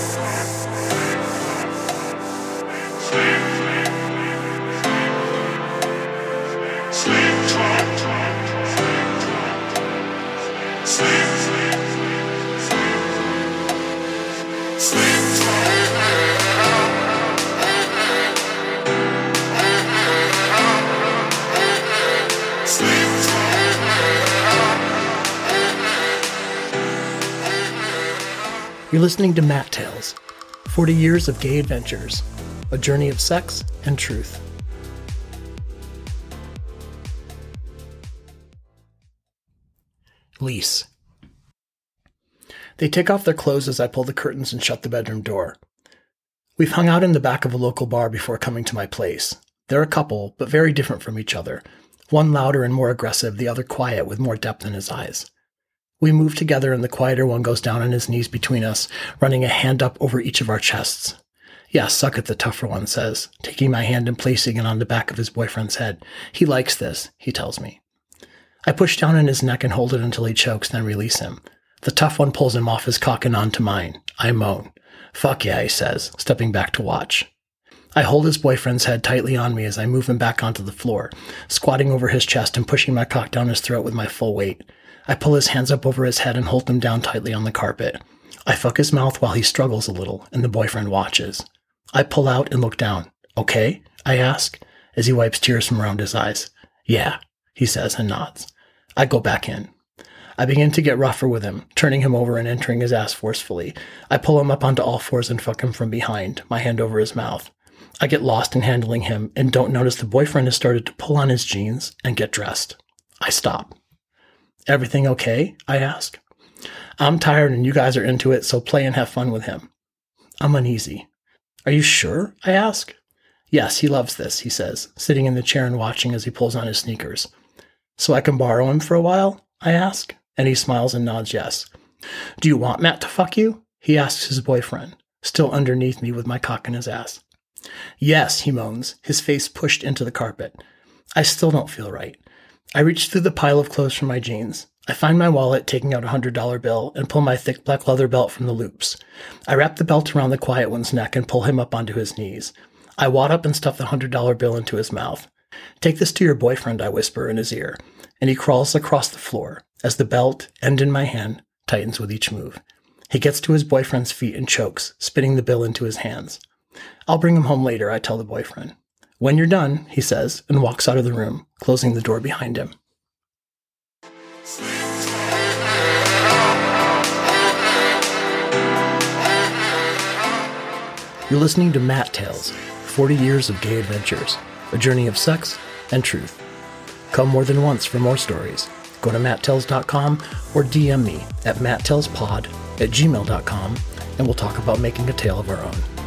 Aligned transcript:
Yes. 0.00 0.39
You're 28.92 29.02
listening 29.02 29.34
to 29.34 29.42
Mat 29.42 29.70
Tales 29.70 30.16
40 30.70 30.92
Years 30.92 31.28
of 31.28 31.40
Gay 31.40 31.60
Adventures, 31.60 32.24
a 32.72 32.76
journey 32.76 33.08
of 33.08 33.20
sex 33.20 33.62
and 33.84 33.96
truth. 33.96 34.40
Lease. 40.40 40.86
They 42.78 42.88
take 42.88 43.10
off 43.10 43.24
their 43.24 43.32
clothes 43.32 43.68
as 43.68 43.78
I 43.78 43.86
pull 43.86 44.02
the 44.02 44.12
curtains 44.12 44.52
and 44.52 44.60
shut 44.60 44.82
the 44.82 44.88
bedroom 44.88 45.20
door. 45.20 45.54
We've 46.58 46.72
hung 46.72 46.88
out 46.88 47.04
in 47.04 47.12
the 47.12 47.20
back 47.20 47.44
of 47.44 47.54
a 47.54 47.58
local 47.58 47.86
bar 47.86 48.10
before 48.10 48.38
coming 48.38 48.64
to 48.64 48.74
my 48.74 48.86
place. 48.86 49.36
They're 49.68 49.82
a 49.82 49.86
couple, 49.86 50.34
but 50.36 50.48
very 50.48 50.72
different 50.72 51.04
from 51.04 51.16
each 51.16 51.36
other. 51.36 51.62
One 52.08 52.32
louder 52.32 52.64
and 52.64 52.74
more 52.74 52.90
aggressive, 52.90 53.36
the 53.36 53.46
other 53.46 53.62
quiet 53.62 54.08
with 54.08 54.18
more 54.18 54.36
depth 54.36 54.66
in 54.66 54.72
his 54.72 54.90
eyes. 54.90 55.30
We 56.00 56.12
move 56.12 56.34
together 56.34 56.72
and 56.72 56.82
the 56.82 56.88
quieter 56.88 57.26
one 57.26 57.42
goes 57.42 57.60
down 57.60 57.82
on 57.82 57.92
his 57.92 58.08
knees 58.08 58.28
between 58.28 58.64
us, 58.64 58.88
running 59.20 59.44
a 59.44 59.48
hand 59.48 59.82
up 59.82 59.98
over 60.00 60.20
each 60.20 60.40
of 60.40 60.48
our 60.48 60.58
chests. 60.58 61.14
Yeah, 61.68 61.86
suck 61.86 62.18
it, 62.18 62.24
the 62.24 62.34
tougher 62.34 62.66
one 62.66 62.86
says, 62.86 63.28
taking 63.42 63.70
my 63.70 63.82
hand 63.82 64.08
and 64.08 64.18
placing 64.18 64.56
it 64.56 64.66
on 64.66 64.78
the 64.78 64.86
back 64.86 65.10
of 65.10 65.18
his 65.18 65.30
boyfriend's 65.30 65.76
head. 65.76 66.04
He 66.32 66.46
likes 66.46 66.74
this, 66.74 67.10
he 67.18 67.30
tells 67.30 67.60
me. 67.60 67.80
I 68.66 68.72
push 68.72 68.96
down 68.96 69.14
on 69.14 69.26
his 69.26 69.42
neck 69.42 69.62
and 69.62 69.72
hold 69.72 69.94
it 69.94 70.00
until 70.00 70.24
he 70.24 70.34
chokes, 70.34 70.68
then 70.68 70.84
release 70.84 71.20
him. 71.20 71.40
The 71.82 71.90
tough 71.90 72.18
one 72.18 72.32
pulls 72.32 72.56
him 72.56 72.68
off 72.68 72.86
his 72.86 72.98
cock 72.98 73.24
and 73.24 73.36
onto 73.36 73.62
mine. 73.62 74.00
I 74.18 74.32
moan. 74.32 74.72
Fuck 75.12 75.44
yeah, 75.44 75.62
he 75.62 75.68
says, 75.68 76.12
stepping 76.18 76.50
back 76.50 76.72
to 76.72 76.82
watch. 76.82 77.32
I 77.94 78.02
hold 78.02 78.26
his 78.26 78.38
boyfriend's 78.38 78.84
head 78.84 79.02
tightly 79.02 79.36
on 79.36 79.54
me 79.54 79.64
as 79.64 79.78
I 79.78 79.86
move 79.86 80.08
him 80.08 80.18
back 80.18 80.42
onto 80.42 80.62
the 80.62 80.72
floor, 80.72 81.10
squatting 81.48 81.90
over 81.90 82.08
his 82.08 82.26
chest 82.26 82.56
and 82.56 82.66
pushing 82.68 82.94
my 82.94 83.04
cock 83.04 83.30
down 83.30 83.48
his 83.48 83.60
throat 83.60 83.84
with 83.84 83.94
my 83.94 84.06
full 84.06 84.34
weight. 84.34 84.62
I 85.08 85.14
pull 85.14 85.34
his 85.34 85.48
hands 85.48 85.70
up 85.70 85.86
over 85.86 86.04
his 86.04 86.18
head 86.18 86.36
and 86.36 86.46
hold 86.46 86.66
them 86.66 86.80
down 86.80 87.00
tightly 87.00 87.32
on 87.32 87.44
the 87.44 87.52
carpet. 87.52 88.00
I 88.46 88.54
fuck 88.54 88.76
his 88.76 88.92
mouth 88.92 89.20
while 89.20 89.32
he 89.32 89.42
struggles 89.42 89.88
a 89.88 89.92
little, 89.92 90.26
and 90.32 90.42
the 90.42 90.48
boyfriend 90.48 90.88
watches. 90.88 91.44
I 91.92 92.02
pull 92.02 92.28
out 92.28 92.52
and 92.52 92.60
look 92.60 92.76
down. 92.76 93.10
Okay? 93.36 93.82
I 94.04 94.16
ask, 94.16 94.60
as 94.96 95.06
he 95.06 95.12
wipes 95.12 95.40
tears 95.40 95.66
from 95.66 95.80
around 95.80 96.00
his 96.00 96.14
eyes. 96.14 96.50
Yeah, 96.86 97.18
he 97.54 97.66
says 97.66 97.96
and 97.98 98.08
nods. 98.08 98.52
I 98.96 99.06
go 99.06 99.20
back 99.20 99.48
in. 99.48 99.70
I 100.38 100.46
begin 100.46 100.70
to 100.72 100.82
get 100.82 100.98
rougher 100.98 101.28
with 101.28 101.42
him, 101.42 101.66
turning 101.74 102.00
him 102.00 102.14
over 102.14 102.38
and 102.38 102.48
entering 102.48 102.80
his 102.80 102.92
ass 102.92 103.12
forcefully. 103.12 103.74
I 104.10 104.16
pull 104.16 104.40
him 104.40 104.50
up 104.50 104.64
onto 104.64 104.82
all 104.82 104.98
fours 104.98 105.30
and 105.30 105.40
fuck 105.40 105.62
him 105.62 105.72
from 105.72 105.90
behind, 105.90 106.42
my 106.48 106.60
hand 106.60 106.80
over 106.80 106.98
his 106.98 107.14
mouth. 107.14 107.50
I 108.00 108.06
get 108.06 108.22
lost 108.22 108.56
in 108.56 108.62
handling 108.62 109.02
him 109.02 109.32
and 109.36 109.52
don't 109.52 109.72
notice 109.72 109.96
the 109.96 110.06
boyfriend 110.06 110.46
has 110.46 110.56
started 110.56 110.86
to 110.86 110.94
pull 110.94 111.18
on 111.18 111.28
his 111.28 111.44
jeans 111.44 111.94
and 112.02 112.16
get 112.16 112.32
dressed. 112.32 112.76
I 113.20 113.28
stop. 113.28 113.74
Everything 114.70 115.04
okay? 115.08 115.56
I 115.66 115.78
ask. 115.78 116.16
I'm 117.00 117.18
tired 117.18 117.50
and 117.50 117.66
you 117.66 117.72
guys 117.72 117.96
are 117.96 118.04
into 118.04 118.30
it, 118.30 118.44
so 118.44 118.60
play 118.60 118.86
and 118.86 118.94
have 118.94 119.08
fun 119.08 119.32
with 119.32 119.42
him. 119.42 119.72
I'm 120.40 120.54
uneasy. 120.54 121.08
Are 121.66 121.72
you 121.72 121.82
sure? 121.82 122.36
I 122.44 122.52
ask. 122.52 122.94
Yes, 123.48 123.78
he 123.78 123.88
loves 123.88 124.14
this, 124.14 124.38
he 124.38 124.48
says, 124.48 124.92
sitting 124.96 125.26
in 125.26 125.34
the 125.34 125.42
chair 125.42 125.66
and 125.66 125.76
watching 125.76 126.14
as 126.14 126.22
he 126.22 126.30
pulls 126.30 126.54
on 126.54 126.68
his 126.68 126.78
sneakers. 126.78 127.26
So 127.98 128.14
I 128.14 128.20
can 128.20 128.36
borrow 128.36 128.70
him 128.70 128.78
for 128.78 128.94
a 128.94 129.00
while? 129.00 129.44
I 129.60 129.72
ask, 129.72 130.14
and 130.36 130.46
he 130.46 130.54
smiles 130.54 130.94
and 130.94 131.04
nods 131.04 131.32
yes. 131.32 131.68
Do 132.40 132.48
you 132.48 132.56
want 132.56 132.80
Matt 132.80 133.00
to 133.00 133.08
fuck 133.08 133.36
you? 133.36 133.64
He 133.80 133.98
asks 133.98 134.28
his 134.28 134.40
boyfriend, 134.40 134.94
still 135.20 135.50
underneath 135.50 136.00
me 136.00 136.12
with 136.12 136.28
my 136.28 136.38
cock 136.38 136.68
in 136.68 136.74
his 136.74 136.86
ass. 136.86 137.24
Yes, 137.98 138.42
he 138.42 138.52
moans, 138.52 139.00
his 139.02 139.20
face 139.20 139.48
pushed 139.48 139.82
into 139.82 140.04
the 140.04 140.12
carpet. 140.12 140.62
I 141.16 141.22
still 141.22 141.50
don't 141.50 141.68
feel 141.68 141.90
right. 141.90 142.16
I 142.72 142.80
reach 142.80 143.08
through 143.08 143.22
the 143.22 143.32
pile 143.32 143.58
of 143.58 143.68
clothes 143.68 143.94
from 143.94 144.06
my 144.06 144.20
jeans. 144.20 144.68
I 144.86 144.92
find 144.92 145.18
my 145.18 145.28
wallet, 145.28 145.66
taking 145.66 145.92
out 145.92 146.04
a 146.04 146.08
hundred 146.08 146.34
dollar 146.34 146.60
bill, 146.60 146.92
and 146.94 147.08
pull 147.08 147.20
my 147.20 147.36
thick 147.36 147.64
black 147.64 147.88
leather 147.88 148.06
belt 148.06 148.30
from 148.30 148.46
the 148.46 148.52
loops. 148.52 148.96
I 149.48 149.56
wrap 149.56 149.76
the 149.76 149.84
belt 149.84 150.14
around 150.14 150.30
the 150.30 150.38
quiet 150.38 150.70
one's 150.70 150.92
neck 150.92 151.16
and 151.16 151.26
pull 151.26 151.42
him 151.42 151.58
up 151.58 151.74
onto 151.74 151.94
his 151.94 152.16
knees. 152.16 152.52
I 152.96 153.08
wad 153.08 153.32
up 153.32 153.44
and 153.44 153.56
stuff 153.56 153.76
the 153.76 153.86
hundred 153.86 154.12
dollar 154.12 154.36
bill 154.36 154.56
into 154.56 154.76
his 154.76 154.92
mouth. 154.92 155.26
Take 155.80 155.98
this 155.98 156.12
to 156.12 156.24
your 156.24 156.36
boyfriend, 156.36 156.80
I 156.80 156.90
whisper 156.90 157.28
in 157.28 157.38
his 157.38 157.52
ear, 157.52 157.76
and 158.20 158.30
he 158.30 158.36
crawls 158.36 158.74
across 158.76 159.08
the 159.08 159.18
floor 159.18 159.64
as 159.82 159.96
the 159.96 160.04
belt, 160.04 160.48
end 160.62 160.80
in 160.80 160.92
my 160.92 161.04
hand, 161.04 161.42
tightens 161.66 161.98
with 161.98 162.12
each 162.12 162.30
move. 162.30 162.60
He 163.10 163.18
gets 163.18 163.40
to 163.40 163.52
his 163.52 163.64
boyfriend's 163.64 164.12
feet 164.12 164.36
and 164.36 164.48
chokes, 164.48 164.94
spitting 164.98 165.34
the 165.34 165.42
bill 165.42 165.64
into 165.64 165.84
his 165.84 165.98
hands. 165.98 166.38
I'll 167.08 167.18
bring 167.18 167.34
him 167.34 167.44
home 167.44 167.64
later, 167.64 167.90
I 167.90 167.98
tell 167.98 168.16
the 168.16 168.22
boyfriend. 168.22 168.76
When 169.20 169.36
you're 169.36 169.46
done, 169.46 169.84
he 169.90 170.00
says, 170.00 170.44
and 170.48 170.62
walks 170.62 170.88
out 170.88 170.96
of 170.96 171.04
the 171.04 171.12
room, 171.12 171.44
closing 171.60 171.92
the 171.92 172.00
door 172.00 172.20
behind 172.20 172.56
him. 172.56 172.72
You're 181.28 181.38
listening 181.38 181.70
to 181.74 181.80
Mat 181.80 182.14
Tales 182.14 182.48
40 182.86 183.14
Years 183.14 183.50
of 183.50 183.60
Gay 183.60 183.78
Adventures, 183.78 184.38
a 184.72 184.78
journey 184.78 185.06
of 185.06 185.18
sex 185.18 185.58
and 185.92 186.02
truth. 186.02 186.42
Come 187.12 187.28
more 187.28 187.44
than 187.44 187.62
once 187.62 187.84
for 187.84 187.98
more 187.98 188.16
stories. 188.16 188.70
Go 189.02 189.12
to 189.12 189.18
matttales.com 189.18 190.14
or 190.54 190.64
DM 190.64 191.04
me 191.04 191.22
at 191.44 191.56
matttalespod 191.56 192.46
at 192.80 192.88
gmail.com 192.88 193.76
and 194.16 194.26
we'll 194.26 194.32
talk 194.32 194.56
about 194.56 194.80
making 194.80 195.10
a 195.10 195.12
tale 195.12 195.38
of 195.38 195.50
our 195.50 195.62
own. 195.62 195.99